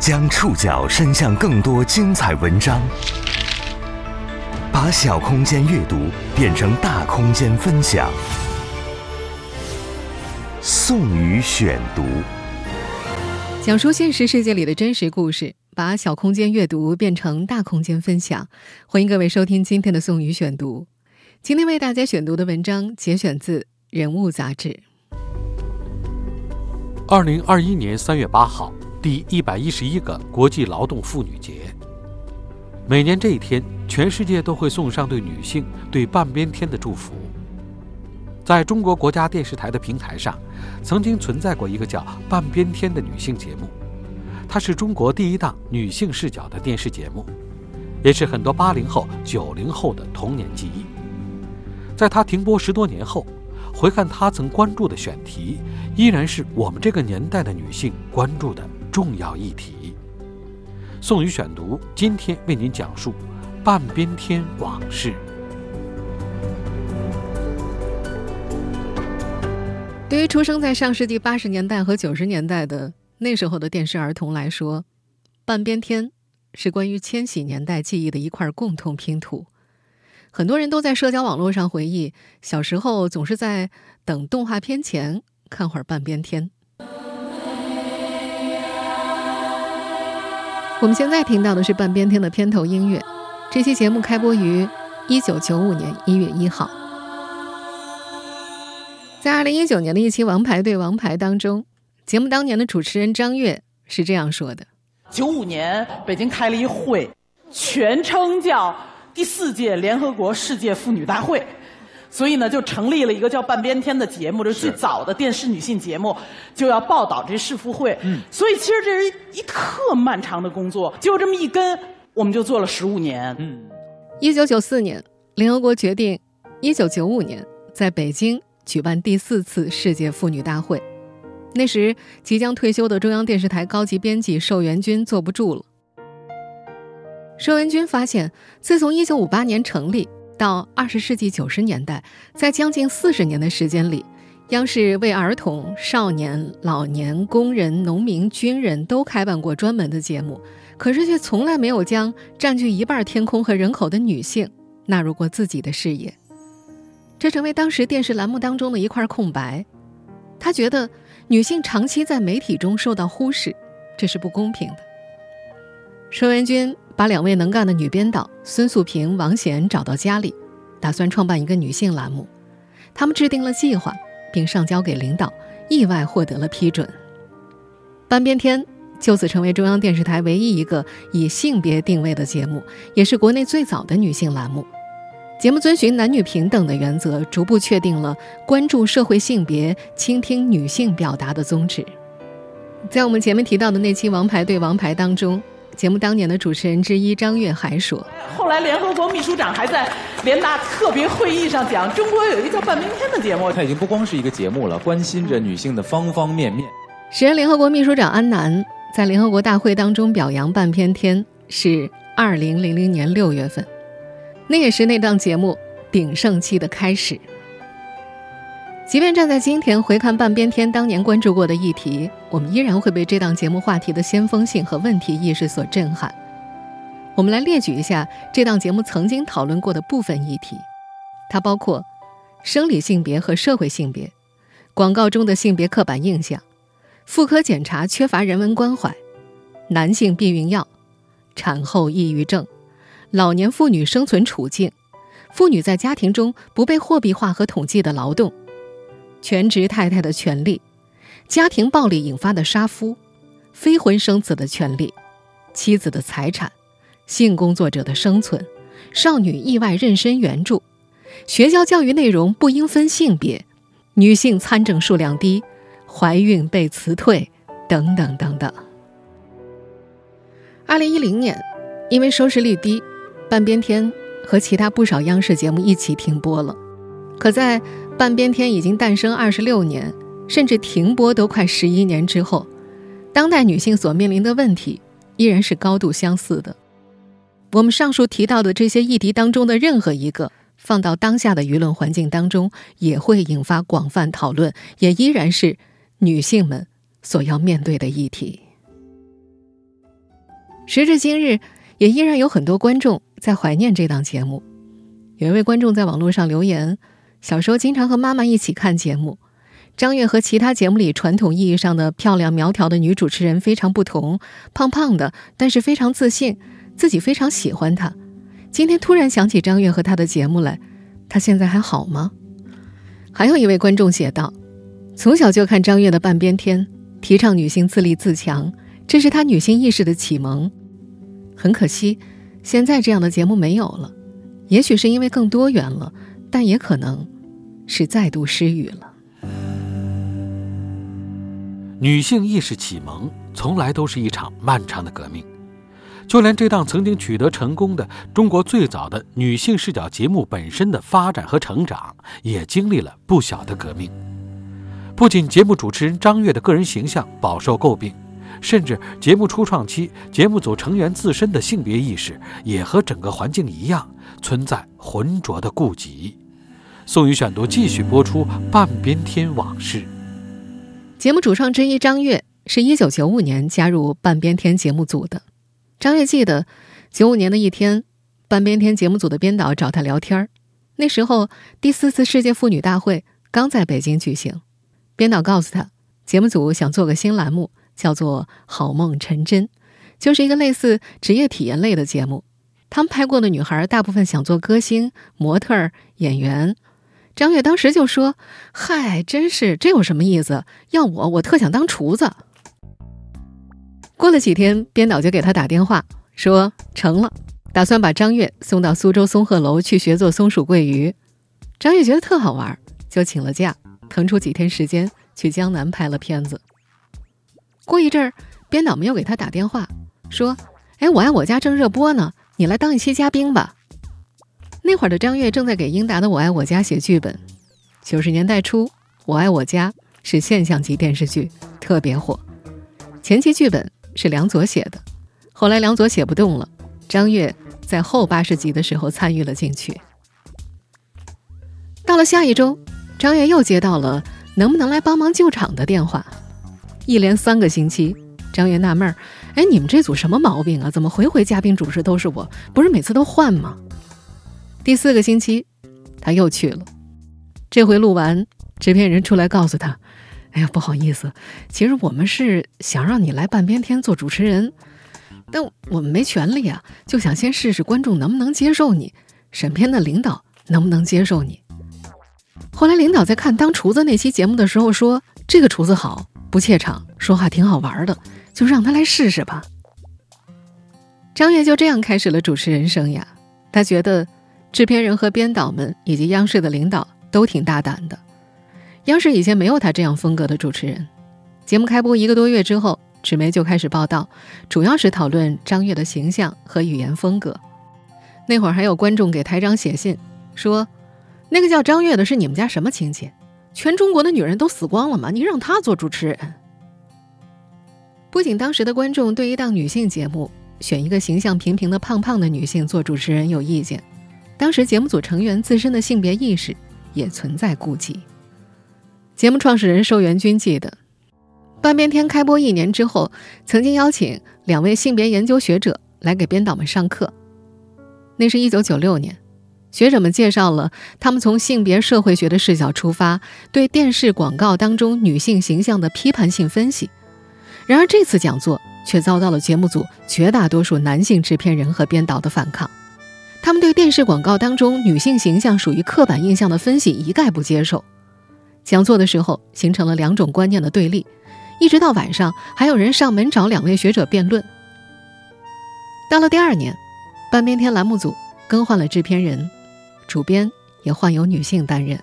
[0.00, 2.80] 将触角伸向更多精彩文章，
[4.72, 5.96] 把小空间阅读
[6.36, 8.08] 变成大空间分享。
[10.60, 12.04] 宋宇选读，
[13.60, 18.46] 讲述现实世界里的真实故事，把小空间阅读变成大空间分享。
[18.86, 20.86] 欢迎各位收听今天的宋宇选读。
[21.42, 23.60] 今天为大家选读的文章节选自
[23.90, 24.78] 《人物》杂志。
[27.08, 31.72] 二零二一年三月八号，第一百一十一个国际劳动妇女节。
[32.88, 37.12] 每年这一天，全世界都会送上对女性、对半边天的祝福。
[38.44, 40.36] 在中国国家电视台的平台上，
[40.82, 43.68] 曾经存在过一个叫《半边天》的女性节目，
[44.48, 47.24] 它是中国第一档女性视角的电视节目，
[48.02, 50.84] 也是很多八零后、九零后的童年记忆。
[51.96, 53.24] 在它停播十多年后，
[53.72, 55.58] 回看它曾关注的选题，
[55.94, 58.66] 依然是我们这个年代的女性关注的
[58.98, 59.94] 重要议题。
[61.00, 63.12] 宋宇选读今天为您讲述
[63.62, 65.12] 《半边天往事》。
[70.08, 74.80] 对于出生在上世纪八十年代和九十年代的那时候的电视儿童来说，
[75.44, 76.06] 《半边天》
[76.54, 79.46] 是关于千禧年代记忆的一块共同拼图。
[80.32, 83.70] 很多人都在社交网络上回忆，小时候总是在
[84.04, 86.46] 等动画片前看会儿《半边天》。
[90.80, 93.02] 我们现在听到的是《半边天》的片头音乐。
[93.50, 94.64] 这期节目开播于
[95.08, 96.70] 一九九五年一月一号。
[99.20, 101.64] 在二零一九年的一期《王牌对王牌》当中，
[102.06, 104.64] 节目当年的主持人张悦是这样说的
[105.10, 107.10] ：“九五年北京开了一会，
[107.50, 108.72] 全称叫
[109.12, 111.44] 第四届联合国世界妇女大会，
[112.10, 116.16] 所以呢，就成立了一个叫《半边天》的节目，这是最早的电视女性节目，
[116.54, 117.98] 就要报道这世妇会。
[118.02, 121.78] 嗯，所以其实这是一特漫长的工作，就这么一跟，
[122.14, 123.34] 我们就做了十五年。
[123.38, 123.60] 嗯，
[124.20, 125.02] 一九九四年，
[125.34, 126.18] 联合国决定，
[126.60, 128.40] 一九九五年在北京。
[128.66, 130.78] 举办第四次世界妇女大会，
[131.54, 135.62] 那时即将退休的中央电视台高级编辑寿元君坐不住了。
[137.38, 138.30] 寿元君发现，
[138.60, 140.06] 自从1958年成立
[140.38, 144.04] 到二十世纪九十年代，在将近四十年的时间里，
[144.50, 150.40] 央视为儿童、少年、老年、工人、农民、军人都开办过专门的节目，
[150.78, 154.48] 可是却从来没有将占据一半天空和人口的女性
[154.86, 156.14] 纳入过自己的视野。
[157.18, 159.66] 这成为当时电视栏目当中的一块空白。
[160.38, 160.88] 他觉得
[161.26, 163.54] 女性长期在媒体中受到忽视，
[163.98, 164.76] 这是不公平的。
[166.12, 170.34] 佘文君把两位能干的女编导孙素萍、王贤找到家里，
[170.80, 172.26] 打算创办一个女性栏目。
[172.92, 173.94] 他们制定了计划，
[174.32, 175.32] 并上交给领导，
[175.70, 176.88] 意外获得了批准。
[178.08, 178.66] 半边天
[178.98, 182.60] 就此成为中央电视台唯一一个以性别定位的节目，
[182.94, 184.66] 也是国内最早的女性栏目。
[185.40, 188.12] 节目遵循男女平等的原则，逐步确定了
[188.44, 191.86] 关注社会性别、倾听女性表达的宗旨。
[192.90, 195.40] 在我们前面提到的那期《王牌对王牌》当中，
[195.78, 198.04] 节目当年的主持人之一张悦还说
[198.36, 199.88] ：“后来联合国秘书长还在
[200.24, 206.68] 联大特别会议上讲，中国有一个叫《半边天》的节目，它已经不光是一个节目了，关心着女性的方方面面。”
[207.12, 211.16] 时任联合国秘书长安南在联合国大会当中表扬《半边天》，
[211.48, 213.64] 是二零零零年六月份。
[214.48, 215.56] 那也是那档节目
[215.92, 217.16] 鼎盛期的开始。
[218.88, 226.10] 即便站在今天回看半边天当年关注过的议题，我们依然会被这档节目话题的先锋性和问题意识所震撼。
[227.14, 230.56] 我们来列举一下这档节目曾经讨论过的部分议题，
[231.28, 231.84] 它包括
[232.42, 234.10] 生理性别和社会性别、
[234.72, 236.40] 广告中的性别刻板印象、
[237.04, 238.96] 妇科检查缺乏人文关怀、
[239.68, 240.66] 男性避孕药、
[241.36, 242.46] 产后抑郁症。
[243.10, 244.72] 老年妇女生存处境，
[245.34, 248.32] 妇女在家庭中不被货币化和统计的劳动，
[249.20, 250.60] 全职太太的权利，
[251.26, 252.96] 家庭暴力引发的杀夫，
[253.52, 254.92] 非婚生子的权利，
[255.52, 256.52] 妻子的财产，
[257.06, 258.46] 性工作者的生存，
[258.92, 260.62] 少女意外妊娠援助，
[261.26, 263.44] 学校教育内容不应分性别，
[263.94, 265.42] 女性参政数量低，
[265.86, 267.30] 怀孕被辞退，
[267.68, 268.52] 等等等等。
[270.66, 271.40] 二零一零年，
[271.90, 272.82] 因为收视率低。
[273.30, 273.92] 半边天
[274.24, 276.56] 和其他不少央视节目一起停播了，
[277.18, 277.60] 可在
[277.98, 279.92] 半边天已经诞生二十六年，
[280.28, 282.46] 甚至停播都快十一年之后，
[283.12, 284.80] 当代女性所面临的问题
[285.16, 286.54] 依然是高度相似的。
[287.54, 295.56] 我们上述提到的这些议题当中的任何一个，放到当下的舆论环境当中，也会引发广泛讨论，也依然是
[295.98, 296.68] 女性们
[297.02, 298.38] 所要面对的议题。
[300.68, 301.40] 时至今日，
[301.78, 304.40] 也依然有很多观众在怀念这档节目。
[305.16, 306.78] 有一位观众在网络上留言
[307.20, 309.18] ：“小时候经常和妈妈一起看节目，
[309.76, 314.18] 张悦和其他节目里传统意义上的漂亮苗条的女主持人非常不同，
[314.54, 316.36] 胖胖的，但是非常自信，
[316.76, 317.94] 自己非常喜欢她。
[318.50, 320.58] 今天突然想起张悦和她的节目来，
[321.08, 322.12] 她现在还好吗？”
[323.12, 324.32] 还有一位观众写道
[324.94, 326.60] ：“从小就看张悦的《半边天》，
[327.00, 328.52] 提倡女性自立自强，
[328.86, 330.50] 这是她女性意识的启蒙。”
[331.36, 331.98] 很可惜，
[332.42, 333.92] 现在这样的节目没有了。
[334.48, 335.92] 也许是因为更多元了，
[336.30, 337.06] 但也可能
[337.66, 338.92] 是再度失语了。
[341.80, 345.24] 女性意识启蒙从来都是一场漫长的革命，
[346.08, 353.90] 就连这档曾经取得成功的中国最早的女性视角节目本身的发展和成长，也经历了不小的革命。
[354.96, 357.94] 不仅节目主持人张悦的个人形象饱受诟病。
[358.40, 363.88] 甚至节目初创期，节目组成员自身的性别意识也和整个环境一样，
[364.22, 366.16] 存在浑浊的顾忌。
[366.86, 369.78] 宋宇选读继续播出《半边天往事》。
[370.98, 375.22] 节目主创之一张悦是一九九五年加入半边天节目组的。
[375.78, 376.46] 张悦记得，
[376.90, 377.84] 九五年的一天，
[378.26, 380.28] 半边天节目组的编导找他聊天。
[380.76, 381.28] 那时候
[381.60, 384.40] 第四次世界妇女大会刚在北京举行，
[384.96, 385.70] 编导告诉他，
[386.06, 387.50] 节目组想做个新栏目。
[387.78, 389.48] 叫做“好梦成真”，
[390.00, 392.24] 就是一个类似职业体验类的节目。
[392.68, 396.56] 他们拍过的女孩大部分想做歌星、模特、演员。
[397.14, 398.16] 张悦当时就说
[398.52, 400.44] ：“嗨，真是这有什么意思？
[400.70, 402.12] 要我，我特想当厨子。”
[403.96, 405.84] 过了几天，编导就给他打电话
[406.14, 407.12] 说成了，
[407.52, 410.94] 打算把张悦送到苏州松鹤楼去学做松鼠桂鱼。
[411.58, 412.58] 张悦觉得特好玩，
[412.88, 413.56] 就请了假，
[413.88, 416.40] 腾出几天时间去江南拍了片子。
[417.68, 418.14] 过一阵儿，
[418.48, 419.68] 编导们又给他打电话，
[420.08, 420.34] 说
[420.80, 423.54] ：“哎，我爱我家正热播呢，你来当一期嘉宾吧。”
[424.64, 427.18] 那会儿的张悦正在给英达的《我爱我家》写剧本。
[427.82, 428.64] 九十年代初，
[429.04, 429.70] 《我爱我家》
[430.02, 431.30] 是现象级电视剧，
[431.60, 432.18] 特别火。
[433.02, 434.80] 前期剧本是梁左写的，
[435.34, 436.48] 后来梁左写不动了，
[436.88, 439.78] 张悦在后八十集的时候参与了进去。
[441.84, 442.58] 到了下一周，
[442.98, 444.02] 张悦又接到了
[444.36, 446.06] 能不能来帮忙救场的电话。
[446.88, 447.94] 一连三个星期，
[448.32, 448.94] 张元纳闷儿
[449.36, 450.70] ：“哎，你们这组什么毛病啊？
[450.70, 452.26] 怎么回回嘉宾主持都是我？
[452.54, 453.58] 不是每次都换吗？”
[454.64, 455.44] 第四个星期，
[456.00, 456.64] 他又去了。
[457.50, 458.26] 这回录完，
[458.58, 459.78] 制片人出来告诉他
[460.32, 461.12] ：“哎呀，不好意思，
[461.50, 464.54] 其实我们是想让你来半边天做主持人，
[465.30, 468.94] 但我们没权利啊，就想先试试观众能不能接受你，
[469.30, 471.42] 审片的领导能不能接受你。”
[472.56, 477.96] 后来领导在看当厨子那期节目的时候说：“这个厨子好。”不怯场，说话挺好玩的，
[478.32, 479.42] 就让他来试试吧。
[481.14, 483.02] 张悦就这样开始了主持人生涯。
[483.50, 484.06] 他觉得，
[484.52, 487.98] 制片人和编导们以及央视的领导都挺大胆的。
[488.84, 490.86] 央视以前没有他这样风格的主持人。
[491.44, 494.08] 节目开播一个多月之后，纸媒就开始报道，
[494.48, 497.34] 主要是讨论张悦的形象和语言风格。
[498.28, 499.96] 那会儿还有观众给台长写信，
[500.34, 500.68] 说
[501.30, 503.10] ：“那个叫张悦的是你们家什么亲戚？”
[503.58, 505.10] 全中国的女人都死光了吗？
[505.10, 506.34] 你让她做主持人？
[508.08, 513.82] 不仅当时的观众对一档女性节目选一个形象平平的胖胖的女性做主持人有意见，
[514.36, 516.56] 当时节目组成员自身的性别意识
[516.94, 518.00] 也存在顾忌。
[519.16, 520.72] 节目创始人寿元君记得，
[521.60, 523.10] 半边天开播一年之后，
[523.44, 527.12] 曾经邀请两位性别研究学者来给编导们上课，
[528.18, 529.18] 那是一九九六年。
[529.78, 533.20] 学者们介绍了他们从性别社会学的视角出发，
[533.52, 536.90] 对电视广告当中女性形象的批判性分析。
[537.64, 542.68] 然而，这次讲座却遭到了节目组绝大多数男性制片人和编导的反抗。
[543.40, 547.84] 他们对电视广告当中女性形象属于刻板印象的分析一概不接受。
[548.64, 551.06] 讲座的时候形成了两种观念的对立，
[551.60, 554.42] 一直到晚上，还有人上门找两位学者辩论。
[556.10, 556.74] 到了第二年，
[557.30, 558.12] 半边天栏目组
[558.48, 559.48] 更换了制片人。
[560.08, 560.50] 主编
[560.82, 562.02] 也换由女性担任，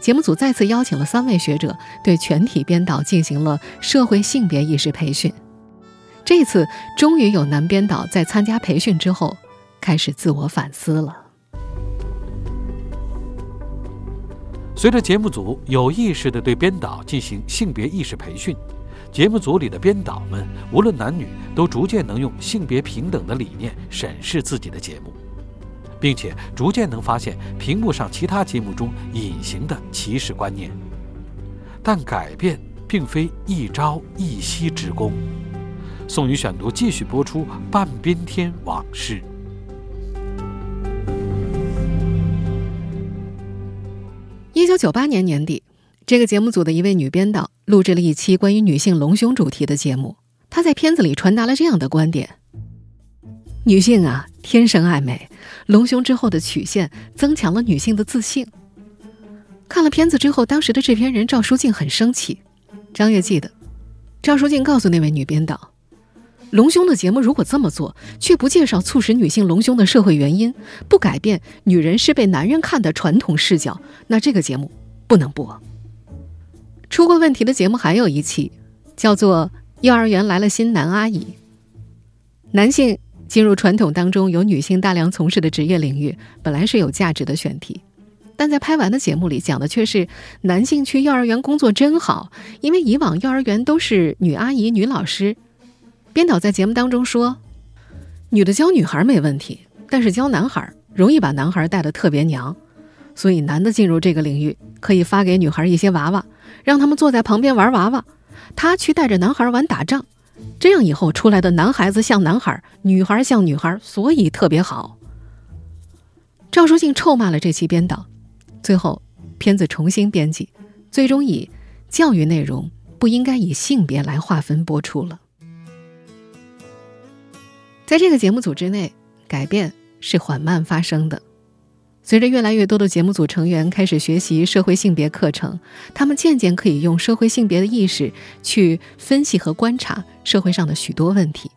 [0.00, 5.32] 节目组再次邀请了三位学者，对全体编导进行了社会性别意识培训。
[6.24, 6.66] 这次
[6.96, 9.36] 终于有男编导在参加培训之后，
[9.80, 11.18] 开始自我反思了。
[14.74, 18.56] 随着节目组有意识地对编导进行性别意识培训，
[19.12, 25.12] 节目组里的编导们无论男女，都逐渐能用性别平等的理念审视自己的节目。
[26.02, 30.68] 并且逐渐能发现屏幕上其他节目中隐形的歧视观念，
[31.80, 35.12] 但改变并非一朝一夕之功。
[36.08, 39.20] 宋宇选读继续播出《半边天往事》。
[44.52, 45.62] 一九九八年年底，
[46.04, 50.16] 这个节目组的一位女编导录制了一期关于女性隆胸主题的节目。
[50.50, 52.28] 她在片子里传达了这样的观点：
[53.64, 55.30] 女性啊，天生爱美，
[55.66, 58.46] 隆胸之后的曲线增强了女性的自信。
[59.68, 62.38] 看了片子之后，当时的制片人赵书静很生气。
[62.92, 63.50] 张悦记得，
[64.22, 65.70] 赵书静告诉那位女编导。
[66.50, 70.54] 隆胸的节目如果这么做，却不介绍促使女性隆胸的社会原因，
[70.86, 74.70] 不改变女人是被男人看的传统视角，那这个节目
[75.06, 75.62] 不能播。
[76.90, 78.52] 出过问题的节目还有一期，
[78.94, 79.50] 叫做
[79.80, 81.20] 《幼儿园来了新男阿姨》。
[82.50, 82.98] 男性
[83.28, 87.80] 进入传统当中由女性大量从事的职业领域，本来是有价值的选题，
[88.36, 90.06] 但在拍完的节目里讲的却是
[90.42, 95.36] 男性去幼儿园工作真好，因为以往幼儿园都是女阿姨、女老师。
[96.12, 97.38] 编导在节目当中说
[98.28, 102.54] ：“女的教女孩没问题，但是教男孩容易把男孩带得特别娘，
[103.14, 106.22] 所以男的进入这个领域可以发给女孩一些娃娃，
[106.64, 108.04] 让他们坐在旁边玩娃娃，
[108.54, 110.04] 他去带着男孩玩打仗，
[110.58, 114.96] 这样以后出来的男孩子像男孩，女孩像女孩，所以特别好。”
[116.50, 118.06] 赵书静臭骂了这期编导，
[118.62, 119.00] 最后
[119.38, 120.48] 片子重新编辑，
[120.90, 121.50] 最终以
[121.88, 125.20] 教育内容不应该以性别来划分播出了。
[127.86, 128.92] 在这个节目组之内，
[129.26, 131.20] 改变是缓慢发生的。
[132.04, 135.58] 随着越来越多的节目组成员开始学习社会性别课程，
[135.94, 141.50] 他们渐渐可以用社会性别的意识去分析和观察社会上的许多问题。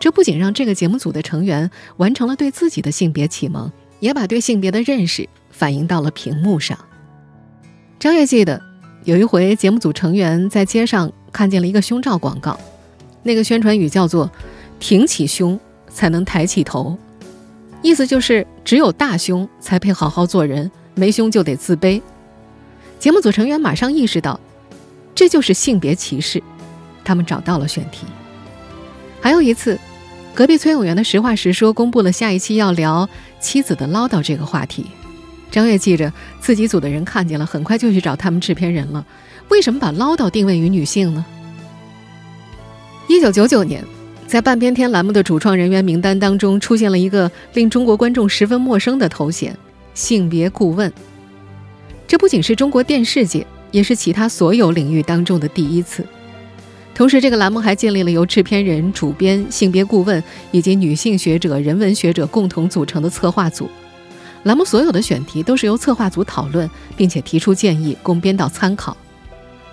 [0.00, 6.76] 这不仅让这个节目组的成员完成了对自己的性别启蒙，也把对性别的认识反映到了屏幕上。
[7.98, 8.60] 张悦记得，
[9.04, 12.58] 有一回节目组成员在街上看见了一个胸罩广告，
[13.22, 14.30] 那个宣传语叫做
[14.80, 15.58] “挺起胸”。
[15.88, 16.98] 才能抬起头，
[17.82, 22.00] 意思就是只有大胸才配好好做人，没胸就得自卑。
[22.98, 24.40] 节目组成员马上意识到，
[25.14, 26.42] 这就是性别歧视，
[27.04, 28.06] 他们找到了选题。
[29.20, 29.78] 还有一次，
[30.34, 33.08] 隔壁崔永元的实话实说公布了下一期要聊
[33.40, 34.86] 妻子的唠叨这个话题。
[35.50, 39.06] 张悦记着自己组的人看见了，很快就去找他们制片人了。
[39.48, 41.24] 为什么把唠叨定位于女性呢？
[43.06, 43.84] 一九九九年。
[44.26, 49.56] 在半边天栏目的主创人员名单当中，出现了一个令中国观众十分陌生的头衔——
[49.94, 50.92] 性别顾问。
[52.08, 56.04] 这不仅是中国电视界，也是其他所有领域当中的第一次。
[56.92, 63.70] 同时，这个栏目还建立了由制片人、主编、性别顾问以及女性学者、人文学者共同组成的策划组。
[64.42, 68.96] 栏目所有的选题都是由策划组讨论，并且提出建议供编导参考。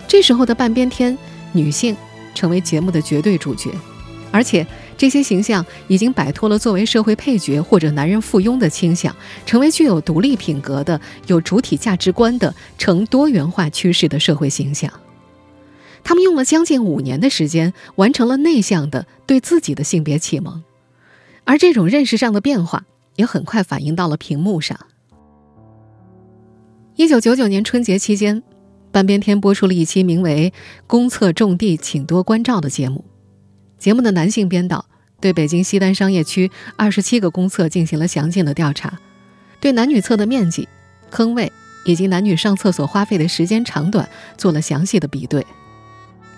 [0.07, 1.17] 这时候的半边天，
[1.53, 1.95] 女性
[2.35, 3.71] 成为节目的绝对主角。
[4.33, 4.65] 而且
[4.97, 14.91] 这些形象已经摆脱了作为社会配角或者男人附庸的倾向，成为具有独立品格的、有主体价值观的、呈多元化趋势的社会形象。
[16.03, 20.63] 他们用了将近五年的时间，完成了内向的对自己的性别启蒙，
[21.43, 22.85] 而这种认识上的变化
[23.15, 24.77] 也很快反映到了屏幕上。
[26.95, 28.41] 一九九九年春节期间，
[28.91, 30.51] 半边天播出了一期名为
[30.87, 33.05] 《公厕种地，请多关照》的节目。
[33.83, 34.85] 节目的男性编导
[35.19, 38.97] 对北京西单商业区二十七个公厕进行了详尽的调查，
[39.59, 40.69] 对男女厕的面积、
[41.11, 41.51] 坑位
[41.83, 45.45] 以及男女上厕所花费的时间长短做了详细的比对。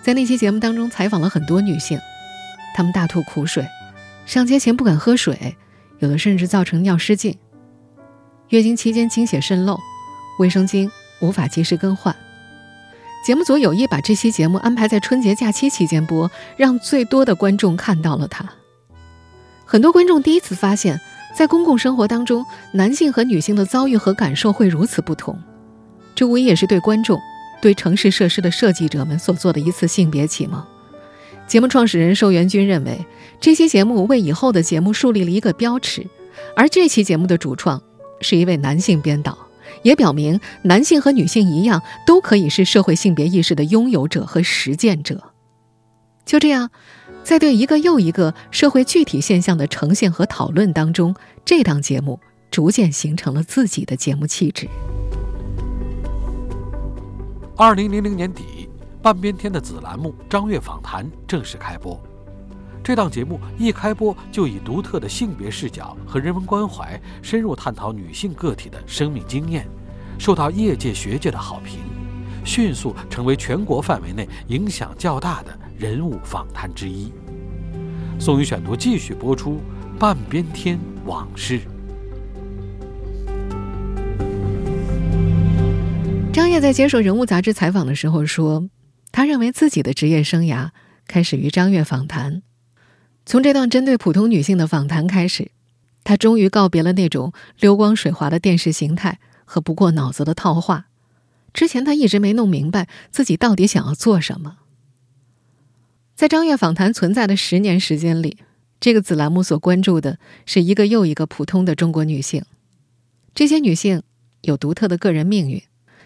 [0.01, 1.99] 在那期节目当中，采访了很多女性，
[2.75, 3.63] 她们大吐苦水，
[4.25, 5.55] 上街前不敢喝水，
[5.99, 7.37] 有的甚至造成尿失禁。
[8.49, 9.79] 月经期间经血渗漏，
[10.39, 10.89] 卫生巾
[11.21, 12.15] 无法及时更换。
[13.25, 18.47] 节目组有意把这期节目安排在春节假期期间播，让最多的观众看到了它。
[19.65, 21.01] 很多观众第一次发现，
[21.35, 25.35] 在公共生活当中，男性和女性的遭遇和感受会如此不同。
[26.13, 27.19] 这无疑也是对观众、
[27.59, 30.63] 对城市设施的设计者们所做的一次性别启蒙。
[31.47, 33.03] 节目创始人寿元军认为，
[33.41, 36.05] 这期节目为以后的节目树立了一个标尺，
[36.55, 37.81] 而这期节目的主创
[38.21, 39.35] 是一位男性编导。
[39.83, 45.31] 也表明，男性和女性一样，都可以是社会性别意识的拥有者和实践者。
[46.25, 46.71] 就这样，
[47.23, 52.19] 在对一个又一个社会具体现象的呈现和讨论当中，这档节目
[52.49, 54.67] 逐渐形成了自己的节目气质。
[57.55, 58.67] 二零零零年底，
[59.01, 62.01] 半边天的子栏目《张悦访谈》正式开播。
[62.85, 69.67] 这档节目一开播就以独特的性别视角和人文关怀，深入探讨女性个体的生命经验，
[70.19, 71.79] 受到业界学界的好评，
[72.45, 77.11] 迅速成为全国范围内影响较大的人物访谈之一。
[78.19, 79.59] 宋宇选读继续播出
[79.97, 80.77] 《半边天
[81.07, 81.59] 往事》。
[86.31, 88.69] 张悦在接受《人物》杂志采访的时候说，
[89.11, 90.69] 他认为自己的职业生涯
[91.07, 92.33] 开始于《张悦访谈》。
[93.25, 95.49] 从这段针对普通女性的访谈开始，
[96.03, 100.87] 她终于告别了那种流光水滑的电视形态和不过脑子的套话。
[101.51, 104.57] 之前她一直没弄明白自己到底想要做什么。
[106.13, 108.37] 在张悦访谈存在的十年时间里，
[108.79, 112.45] 这个子栏目所关注的是一个又一个普通的中国女性。
[113.33, 114.03] 这些女性
[114.41, 115.61] 有独特的个人命运，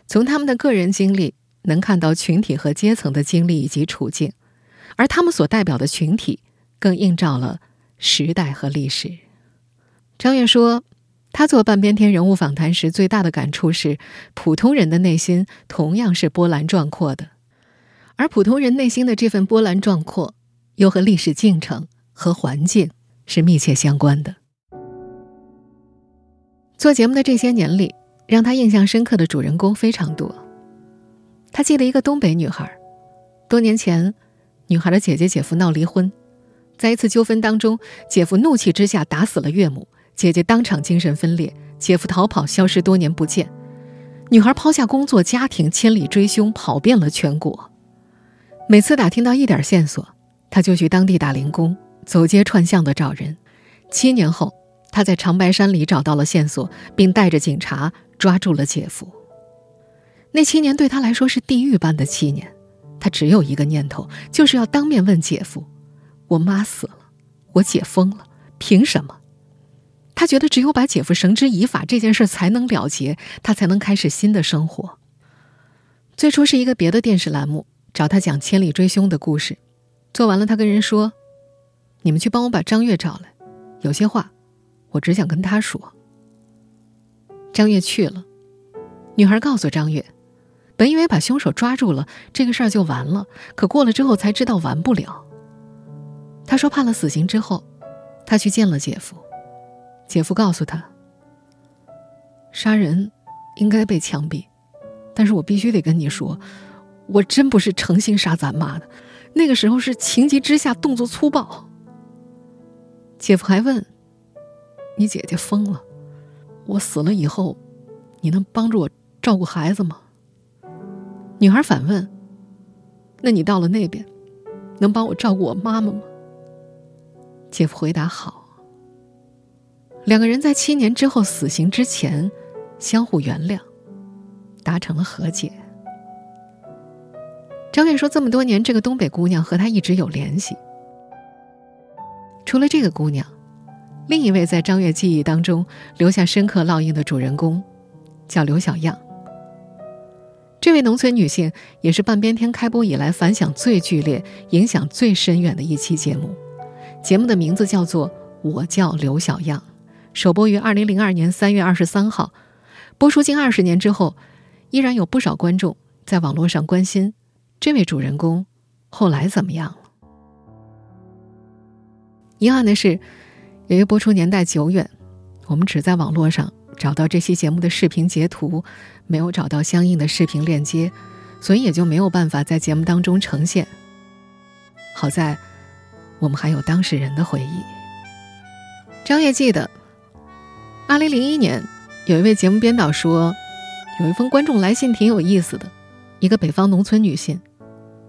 [0.08, 1.34] 从她们的个人经历
[1.64, 4.32] 能看到群体和阶层的经历以及处境，
[4.96, 6.40] 而她们所代表的群体
[6.80, 7.60] 更映照了
[7.98, 9.20] 时代和历史。
[10.18, 10.84] 张悦说。
[11.32, 14.00] 他做半边天人物访谈时，最大的感触是，
[14.34, 17.28] 普通人的内心同样是波澜壮阔的，
[18.16, 20.34] 而普通人内心的这份波澜壮阔，
[20.78, 22.90] 又和历史进程和环境
[23.28, 24.38] 是密切相关的。
[26.80, 27.94] 做节目的这些年里，
[28.28, 30.36] 让他印象深刻的主人公非常多。
[31.52, 32.76] 他记得一个东北女孩，
[33.48, 34.16] 多年前，
[34.66, 36.12] 女孩的姐姐姐夫闹离婚，
[36.80, 37.78] 在一次纠纷当中，
[38.10, 39.86] 姐夫怒气之下打死了岳母。
[40.16, 43.52] 姐姐当场精神分裂，姐夫逃跑，消失多年不见。
[44.30, 47.70] 女孩抛下工作、家庭，千里追凶，跑遍了全国。
[48.70, 50.08] 每次打听到一点线索，
[50.50, 53.36] 他就去当地打零工，走街串巷的找人。
[53.92, 54.54] 七年后，
[54.90, 59.12] 他在长白山里找到了线索，并带着警察抓住了姐夫。
[60.32, 62.54] 那七年对他来说是地狱般的七年，
[63.00, 65.66] 他只有一个念头，就是要当面问姐夫
[66.30, 66.98] ：“我妈死了，
[67.54, 68.26] 我姐疯了，
[68.58, 69.18] 凭什么？”
[70.16, 74.98] 他觉得只有把姐夫绳之以法这件事才能了结，他才能开始新的生活。
[76.18, 79.58] 最初是一个别的电视栏目找他讲千里追凶的故事，
[80.14, 81.14] 做完了，他跟人说
[82.04, 83.34] ：“你们去帮我把张月找来，
[83.80, 84.32] 有些话，
[84.90, 85.94] 我只想跟他说。”
[87.54, 88.26] 张月去了，
[89.16, 90.06] 女孩告诉张月，
[90.76, 95.26] 本以为把凶手抓住了，这个事儿就完了，可过了之后才知道完不了。
[96.50, 97.64] 他说判了死刑之后，
[98.26, 99.16] 他去见了姐夫。
[100.08, 100.84] 姐夫告诉他
[102.52, 103.12] ：“杀人
[103.58, 104.44] 应该被枪毙，
[105.14, 106.40] 但是我必须得跟你说，
[107.06, 108.90] 我真不是诚心杀咱妈的，
[109.36, 111.70] 那个时候是情急之下动作粗暴。”
[113.20, 113.86] 姐夫还问
[114.98, 115.80] ：“你姐姐疯了，
[116.66, 117.56] 我死了以后，
[118.22, 118.90] 你能帮助我
[119.22, 120.00] 照顾孩子吗？”
[121.38, 122.10] 女孩反问
[123.22, 124.04] ：“那你到了那边，
[124.80, 126.02] 能帮我照顾我妈妈吗？”
[127.52, 128.46] 姐夫回答：“好。”
[130.06, 132.32] 两个人在七年之后死刑之前，
[132.80, 133.60] 相互原谅，
[134.64, 135.52] 达成了和解。
[137.72, 140.56] 张月说：“这么多年，这个东北姑娘和他一直有联系。
[142.46, 143.26] 除了这个姑娘，
[144.08, 145.66] 另一位在张悦记忆当中
[145.98, 147.62] 留下深刻烙印的主人公，
[148.28, 148.98] 叫刘小样。
[150.60, 156.36] 这位农村女性也是半边天开播以来反响最剧烈、影响最深远的一期节目。
[157.02, 158.10] 节目的名字叫做
[158.42, 159.60] 《我叫刘小样》。”
[160.14, 162.34] 首播于二零零二年三月二十三号，
[162.98, 164.16] 播出近二十年之后，
[164.72, 167.14] 依然有不少观众在网络上关心
[167.60, 168.46] 这位主人公
[168.90, 169.78] 后来怎么样了。
[172.40, 173.00] 遗憾的是，
[173.68, 174.90] 由于播出年代久远，
[175.46, 178.64] 我们只在网络上找到这期节目的视频截图，
[179.08, 180.92] 没有找到相应的视频链接，
[181.40, 183.68] 所以也就没有办法在节目当中呈现。
[184.96, 185.38] 好在，
[186.20, 187.64] 我们还有当事人的回忆。
[189.04, 189.70] 张悦记得。
[190.88, 191.64] 二零零一年，
[192.08, 193.32] 有一位节目编导说，
[194.00, 195.70] 有一封观众来信挺有意思的。
[196.20, 197.40] 一个北方农村女性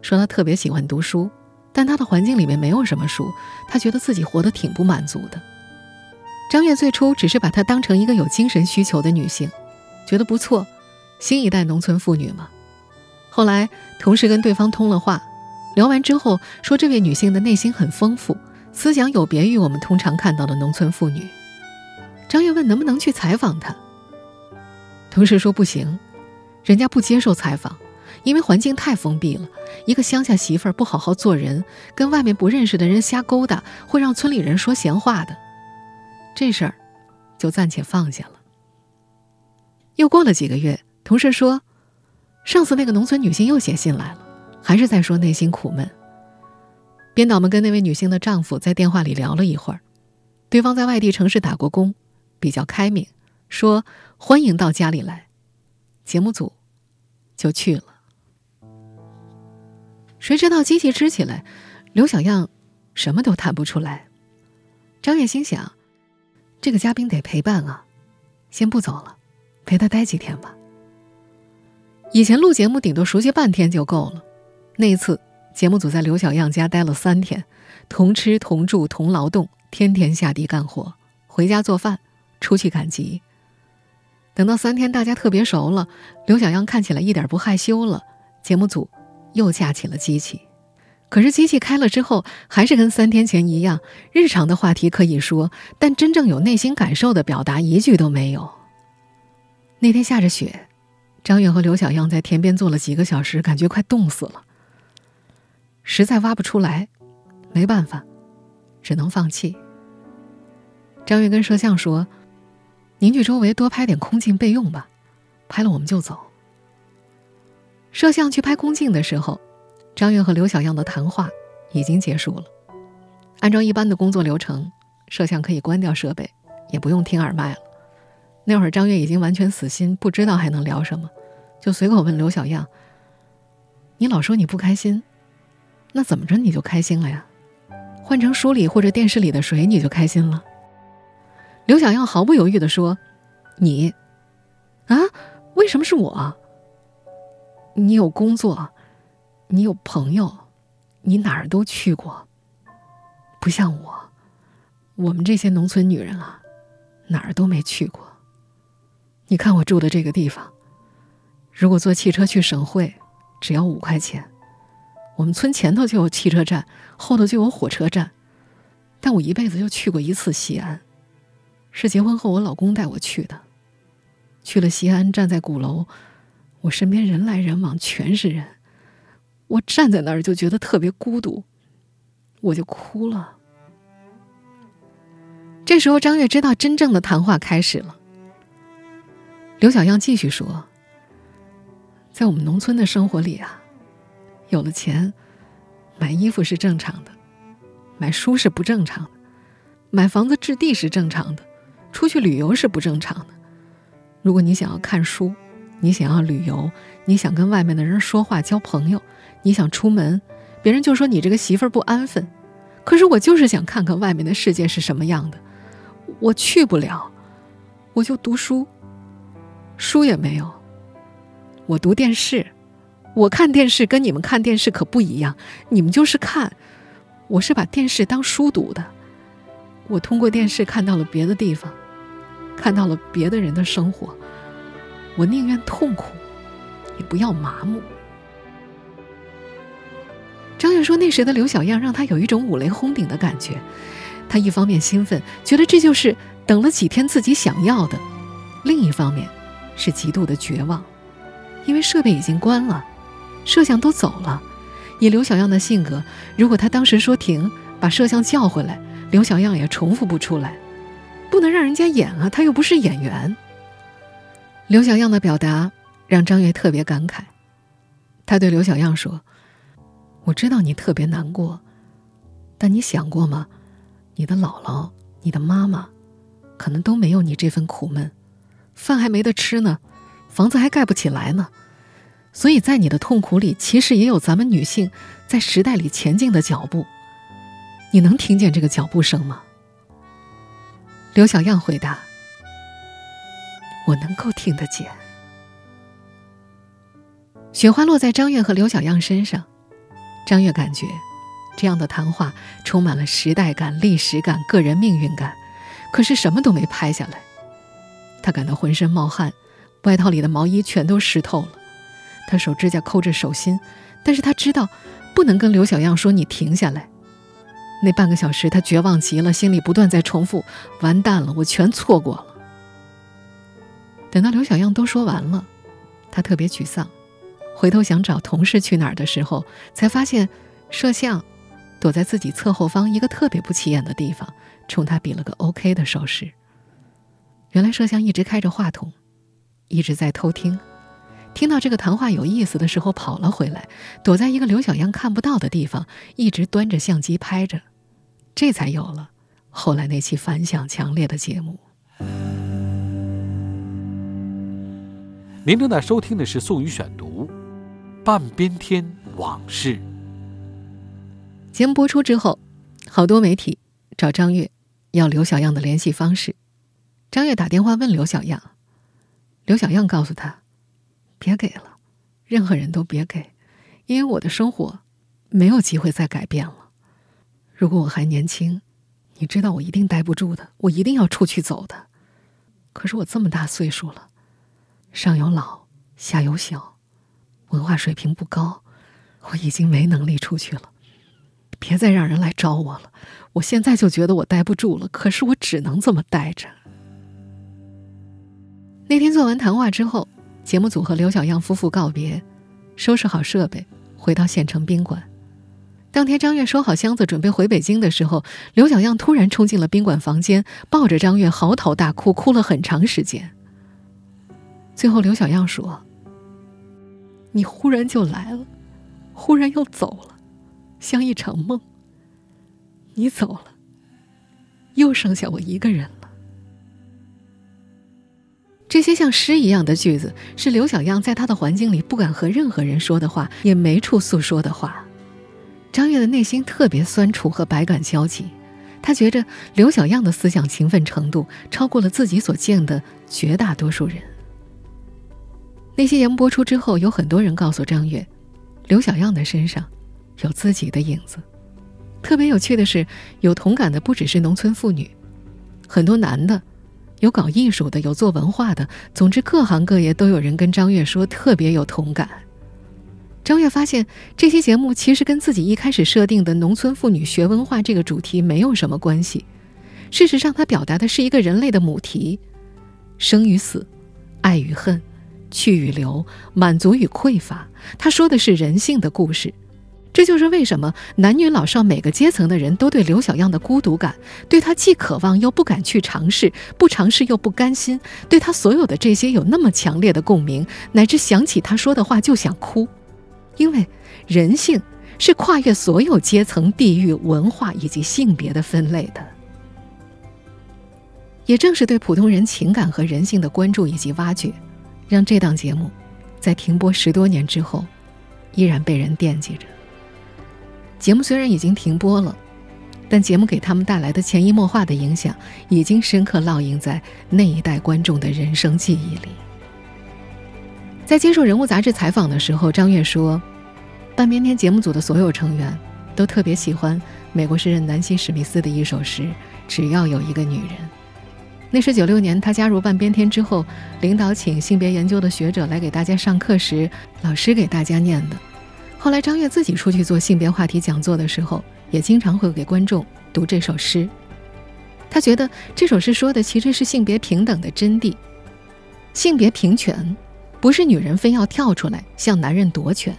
[0.00, 1.30] 说，她特别喜欢读书，
[1.74, 3.30] 但她的环境里面没有什么书，
[3.68, 5.38] 她觉得自己活得挺不满足的。
[6.50, 9.50] 张悦最初只是把她当成一个有精神需求的女性，
[10.08, 10.66] 觉得不错，
[11.18, 12.48] 新一代农村妇女嘛。
[13.28, 13.68] 后来
[13.98, 15.22] 同事跟对方通了话，
[15.74, 18.36] 聊完之后说，这位女性的内心很丰富，
[18.72, 21.26] 思想有别于我们通常看到的农村妇女。
[22.28, 23.74] 张悦问能不能去采访她，
[25.10, 25.98] 同事说不行，
[26.64, 27.76] 人家不接受采访，
[28.22, 29.48] 因为环境太封闭了。
[29.86, 35.36] 一个乡下媳妇儿不好好做人，跟外面不认识的人瞎勾搭，会让村里人说闲话的。
[36.34, 36.74] 这事儿
[37.38, 38.32] 就暂且放下了。
[39.96, 41.62] 又过了几个月，同事说，
[42.44, 44.18] 上次那个农村女性又写信来了，
[44.62, 45.90] 还是在说内心苦闷。
[47.14, 49.80] 编导们跟那位女性的丈夫在电话里聊了一会儿，
[50.48, 51.94] 对方在外地城市打过工。
[52.42, 53.06] 比较开明，
[53.50, 53.84] 说
[54.16, 55.26] 欢迎到家里来，
[56.06, 56.54] 节目组
[57.36, 57.84] 就去了。
[60.18, 61.44] 谁知道机器支起来，
[61.92, 62.48] 刘小样
[62.94, 64.08] 什么都弹不出来。
[65.02, 65.70] 张悦心想，
[66.62, 67.84] 这个嘉宾得陪伴啊，
[68.50, 69.18] 先不走了，
[69.66, 70.56] 陪他待几天吧。
[72.14, 74.24] 以前录节目顶多熟悉半天就够了，
[74.76, 75.20] 那一次
[75.54, 77.44] 节目组在刘小样家待了三天，
[77.88, 80.94] 同吃同住同劳动，天天下地干活，
[81.26, 81.98] 回家做饭，
[82.40, 83.20] 出去赶集。
[84.34, 85.86] 等到三天大家特别熟了，
[86.26, 88.02] 刘小样看起来一点不害羞了，
[88.42, 88.88] 节目组
[89.34, 90.40] 又架起了机器。
[91.08, 93.80] 可是机器开了之后，还是跟三天前一样，
[94.12, 98.50] 日常的话题可以说，但真正有内心感受的表达一句都没有。
[99.80, 100.68] 那天下着雪。
[101.22, 104.42] 张远和刘小样在田边坐了几个小时，感觉快冻死了。
[105.92, 106.86] 实在挖不出来，
[107.52, 108.04] 没办法，
[108.80, 109.56] 只能放弃。
[111.04, 112.06] 张悦跟摄像说
[113.00, 114.88] ：“您去周围多拍点空镜备用吧，
[115.48, 116.16] 拍了我们就走。”
[117.90, 119.40] 摄像去拍空镜的时候，
[119.96, 121.28] 张悦和刘小样的谈话
[121.72, 122.44] 已经结束了。
[123.40, 124.70] 按照一般的工作流程，
[125.08, 126.30] 摄像可以关掉设备，
[126.70, 127.58] 也不用听耳麦了。
[128.44, 131.10] 那会儿张悦已经完全死心，不知道还能聊什么，
[131.60, 132.64] 就随口问刘小样
[133.98, 135.02] ：“你老说你不开心，
[135.92, 137.24] 那怎么着你就开心了呀？
[138.02, 140.44] 换成书里或者电视里的谁你就开心了？”
[141.66, 142.98] 刘小样毫不犹豫地说
[143.58, 143.94] ：“你，
[144.86, 144.96] 啊，
[145.54, 146.36] 为什么是我？
[147.74, 148.70] 你有工作，
[149.48, 150.32] 你有朋友，
[151.02, 152.26] 你哪儿都去过，
[153.40, 153.94] 不像我，
[154.96, 156.40] 我们这些农村女人啊，
[157.08, 158.06] 哪儿都没去过。”
[159.28, 160.52] 你看我住的这个地方，
[161.52, 162.94] 如果坐汽车去省会，
[163.40, 164.29] 只要五块钱。
[165.16, 168.10] 我们村前头就有汽车站，后头就有火车站，
[169.00, 170.80] 但我一辈子就去过一次西安，
[171.70, 173.40] 是结婚后我老公带我去的。
[174.42, 175.86] 去了西安，站在鼓楼，
[176.62, 178.46] 我身边人来人往，全是人，
[179.48, 181.44] 我站在那儿就觉得特别孤独，
[182.40, 183.36] 我就哭了。
[185.66, 187.96] 这时候，张悦知道真正的谈话开始了。
[189.58, 190.64] 刘小样继续说
[192.10, 193.59] ：“在我们农村的生活里啊，
[194.50, 195.12] 有了钱，
[195.98, 197.10] 买衣服是正常的，
[197.98, 199.10] 买书是不正常的，
[199.90, 201.42] 买房子置地是正常的，
[201.92, 203.26] 出去旅游是不正常的。
[204.22, 205.32] 如果你想要看书，
[205.80, 206.70] 你想要旅游，
[207.04, 209.00] 你想跟外面的人说话交朋友，
[209.42, 210.20] 你想出门，
[210.62, 212.26] 别人就说你这个媳妇儿不安分。
[212.84, 215.38] 可是我就是想看看外面的世界是什么样的，
[216.18, 217.10] 我去不了，
[217.94, 218.66] 我就读书。”
[219.78, 220.50] 书也没有。
[221.66, 222.46] 我读电视，
[223.14, 225.36] 我看电视跟你们看电视可不一样。
[225.68, 226.52] 你们就是看，
[227.28, 228.84] 我是把电视当书读的。
[229.88, 231.72] 我通过电视看到了别的地方，
[232.56, 234.16] 看到了别的人的生活。
[235.16, 236.12] 我宁愿痛苦，
[236.98, 237.82] 也不要麻木。
[240.56, 243.58] 张悦说：“那时的刘小样让他有一种五雷轰顶的感觉。
[244.28, 247.98] 他一方面兴奋，觉得这就是等了几天自己想要的；
[248.64, 249.28] 另一方面。”
[249.76, 250.84] 是极度的绝望，
[251.64, 252.84] 因为设备已经关了，
[253.44, 254.42] 摄像都走了。
[254.98, 256.02] 以刘小样的性格，
[256.36, 257.50] 如果他当时说停，
[257.80, 260.56] 把摄像叫回来，刘小样也重复不出来，
[261.30, 263.34] 不能让人家演啊，他又不是演员。
[264.66, 265.72] 刘小样的表达
[266.06, 267.22] 让张悦特别感慨，
[268.26, 269.20] 他对刘小样说
[270.24, 271.60] ：“我知道你特别难过，
[272.58, 273.46] 但你想过吗？
[274.16, 274.90] 你的姥姥、
[275.22, 275.88] 你的妈妈，
[276.58, 278.10] 可能都没有你这份苦闷。”
[278.74, 279.78] 饭还没得吃呢，
[280.28, 281.48] 房子还盖不起来呢，
[282.32, 284.90] 所以在你的痛苦里，其实也有咱们女性
[285.26, 286.86] 在时代里前进的脚步。
[287.92, 289.42] 你能听见这个脚步声吗？
[291.12, 291.98] 刘小样回答
[293.88, 294.86] ：“我能够听得见。”
[297.52, 299.44] 雪花落在张悦和刘小样身上，
[300.24, 300.86] 张悦感觉
[301.56, 302.32] 这样的谈话
[302.64, 305.34] 充满了时代感、历史感、个人命运感，
[305.92, 307.20] 可是什么都没拍下来。
[308.22, 309.32] 他感到浑身冒汗，
[309.82, 311.48] 外套里的毛衣全都湿透了。
[312.30, 313.58] 他手指甲抠着手心，
[314.04, 314.68] 但是他知道
[315.16, 316.88] 不能跟刘小样说：“你停下来。”
[317.82, 320.44] 那半个小时，他绝望极了，心里不断在重复
[320.80, 322.26] ：“完蛋了，我全错过了。”
[324.12, 325.44] 等到刘小样都说完了，
[326.12, 326.88] 他特别沮丧，
[327.56, 330.28] 回头想找同事去哪儿的时候，才发现
[330.70, 331.24] 摄像
[331.80, 334.32] 躲在自己侧后方一个特别不起眼的地方，
[334.68, 336.30] 冲他比了个 OK 的手势。
[337.50, 338.92] 原来摄像一直开着话筒，
[339.66, 340.56] 一直在偷听，
[341.34, 343.68] 听到这个谈话有意思的时候跑了回来，
[344.04, 347.62] 躲在一个刘小样看不到的地方，一直端着相机拍着，
[348.34, 349.10] 这才有了
[349.48, 351.58] 后来那期反响强烈的节目。
[355.44, 357.26] 您正在收听的是宋宇选读
[358.04, 358.84] 《半边天
[359.16, 359.76] 往事》。
[361.50, 362.38] 节目播出之后，
[362.88, 363.58] 好多媒体
[363.96, 364.50] 找张悦
[364.90, 366.36] 要刘小样的联系方式。
[367.10, 368.42] 张悦打电话问刘小样，
[369.46, 370.40] 刘小样告诉他
[371.20, 371.76] ：“别给了，
[372.24, 373.30] 任何人都别给，
[373.86, 374.80] 因为我的生活
[375.28, 376.70] 没有机会再改变了。
[377.54, 378.62] 如果我还年轻，
[379.18, 381.86] 你知道我一定待不住的，我一定要出去走的。
[382.72, 384.08] 可是我这么大岁数了，
[384.92, 386.76] 上有老，下有小，
[387.50, 388.62] 文化水平不高，
[389.30, 390.70] 我已经没能力出去了。
[391.58, 392.90] 别再让人来找我了，
[393.34, 396.48] 我现在就觉得我待不住了，可是我只能这么待着。”
[398.88, 400.08] 那天做完谈话之后，
[400.44, 402.22] 节目组和刘小样夫妇告别，
[402.76, 405.02] 收拾好设备，回到县城宾馆。
[405.92, 408.24] 当天，张悦收好箱子准备回北京的时候，
[408.54, 413.30] 刘小样突然冲进了宾馆房间，抱着张悦嚎啕大哭，哭了很长时间。
[414.74, 415.82] 最后，刘小样说
[417.32, 418.46] ：“你忽然就来了，
[419.12, 420.16] 忽然又走了，
[420.78, 421.60] 像一场梦。
[422.94, 423.44] 你走了，
[424.74, 425.90] 又剩下我一个人。”
[428.70, 434.86] 这些像诗一样的句子，是刘小样在他的环境里不敢和任何人说的话，也没处诉说的话。
[435.72, 438.26] 张悦的内心特别酸楚和百感交集，
[438.80, 443.96] 他觉着刘小样的思想勤奋程度超过了自己所见的绝大多数人。
[445.74, 448.06] 那些节目播出之后，有很多人告诉张悦，
[448.68, 449.64] 刘小样的身上
[450.22, 451.16] 有自己的影子。
[452.02, 452.86] 特别有趣的是，
[453.18, 454.88] 有同感的不只是农村妇女，
[455.66, 456.40] 很多男的。
[457.00, 462.08] 有搞艺术的，有做文化的，总之各行各业都有人跟张悦说特别有同感。
[463.22, 463.86] 张悦发现
[464.16, 469.24] 这期节目其实跟自己一开始设定的农村妇女学文化这个主题没有什么关系。
[469.90, 472.18] 事实上，它表达的是一个人类的母题：
[472.96, 473.66] 生与死，
[474.20, 474.80] 爱与恨，
[475.30, 477.48] 去与留，满足与匮乏。
[477.76, 479.32] 他说的是人性的故事。
[479.92, 483.94] 这就是为什么男女老少每个阶层的人都对刘小样的孤独感，
[484.28, 492.68] 对他既渴望又不敢去尝试，不尝试又不甘心，对他所有的这些有那么强烈的共鸣，乃至想起他说的话就想哭，
[493.36, 493.66] 因为
[494.06, 494.60] 人性
[494.98, 499.04] 是跨越所有阶层、地域、文化以及性别的分类的。
[501.26, 504.32] 也正是对普通人情感和人性的关注以及挖掘，
[504.88, 505.70] 让这档节目
[506.20, 507.64] 在停播十多年之后，
[508.34, 509.46] 依然被人惦记着。
[510.80, 512.16] 节目虽然已经停播了，
[512.88, 515.14] 但节目给他们带来的潜移默化的影响，
[515.50, 519.10] 已经深刻烙印在那一代观众的人生记忆里。
[520.86, 523.20] 在接受《人物》杂志采访的时候，张悦说
[523.94, 525.56] ：“半边天节目组的所有成员
[525.94, 526.80] 都特别喜欢
[527.12, 529.02] 美国诗人南希·史密斯的一首诗
[529.46, 530.46] 《只要有一个女人》。
[531.50, 533.44] 那是九六年他加入半边天之后，
[533.82, 536.70] 领导请性别研究的学者来给大家上课时，
[537.02, 538.16] 老师给大家念的。”
[538.82, 543.86] 后来，张悦自己出去做性别话题讲座的时候，也经常会给观众读这首诗。
[544.88, 547.94] 他觉得这首诗说的其实是性别平等的真谛。
[548.94, 549.94] 性别平权，
[550.40, 552.96] 不是女人非要跳出来向男人夺权，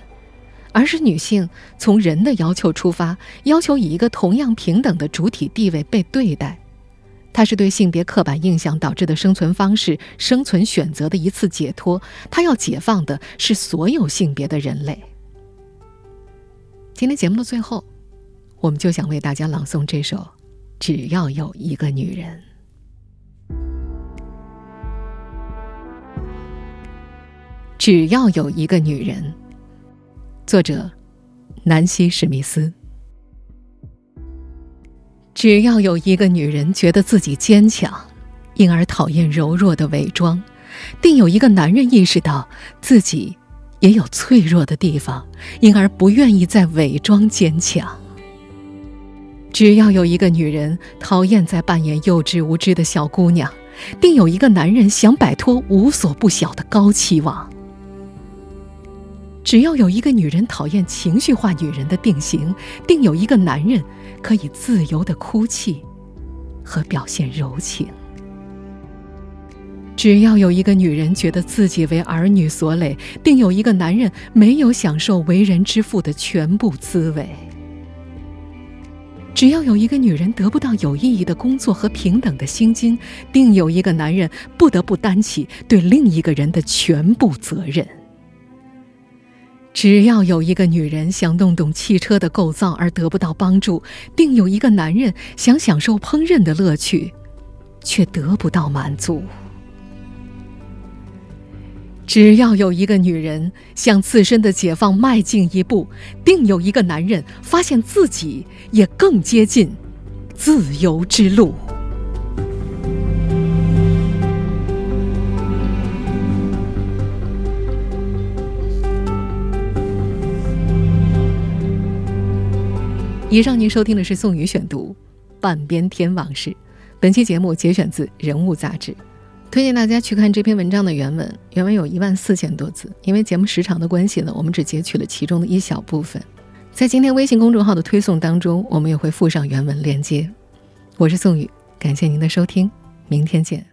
[0.72, 6.60] 而是女性从人的要求出发，要求以一个同样平等的主体地位被对待。
[7.34, 12.00] 它是对性别刻板印象导致的生存方式、生存选择的一次解脱。
[12.30, 15.02] 它要解放的是所有性别的人类。
[17.02, 17.84] 今天节目的最后，
[18.60, 20.18] 我们就想为大家朗诵这首
[20.80, 22.40] 《只要有一个女人》。
[27.80, 29.34] 只要有一个女人，
[30.46, 30.92] 作者
[31.64, 32.72] 南希·史密斯。
[35.34, 38.00] 只要有一个女人觉得自己坚强，
[38.54, 40.40] 因而讨厌柔弱的伪装，
[41.02, 42.48] 定有一个男人意识到
[42.80, 43.36] 自己。
[43.82, 45.24] 也有脆弱的地方，
[45.60, 47.88] 因而不愿意再伪装坚强。
[49.52, 53.52] 只要有一个女人讨厌在扮演幼稚无知的小姑娘，
[54.00, 57.50] 定有一个男人想摆脱无所不晓的高期望。
[59.44, 62.54] 只要有一个女人讨厌情绪化女人的定型，
[62.88, 63.84] 定有一个男人
[64.22, 65.84] 可以自由的哭泣
[66.64, 67.88] 和表现柔情。
[69.96, 77.30] 只要有一个女人觉得自己为儿女所累，定有一个男人没有享受为人之父的全部滋味。
[79.34, 82.98] 只要有一个女人得不到有意义的工作和平等的薪金，
[83.32, 87.88] 定有一个男人不得不担起对另一个人的全部责任。
[89.74, 93.82] 只要有一个女人想弄懂汽车的构造而得不到帮助，
[94.16, 97.14] 定有一个男人想享受烹饪的乐趣，
[97.84, 99.24] 却得不到满足。
[102.14, 105.88] 只要有一个女人向自身的解放迈进一步，
[106.26, 109.72] 定有一个男人发现自己也更接近
[110.34, 111.54] 自由之路。
[123.30, 124.94] 以上您收听的是宋宇选读
[125.40, 126.50] 《半边天往事》，
[127.00, 128.94] 本期节目节选自《人物》杂志，
[129.52, 132.90] 推荐大家去看这篇文章的原文，原文有一万四千多字。
[133.04, 136.24] 因为节目时长的关系呢，我们只截取了其中的一小部分。
[136.72, 140.30] 在今天微信公众号的推送当中，我们也会附上原文链接。
[140.98, 142.72] 我是宋宇，感谢您的收听，
[143.10, 143.71] 明天见。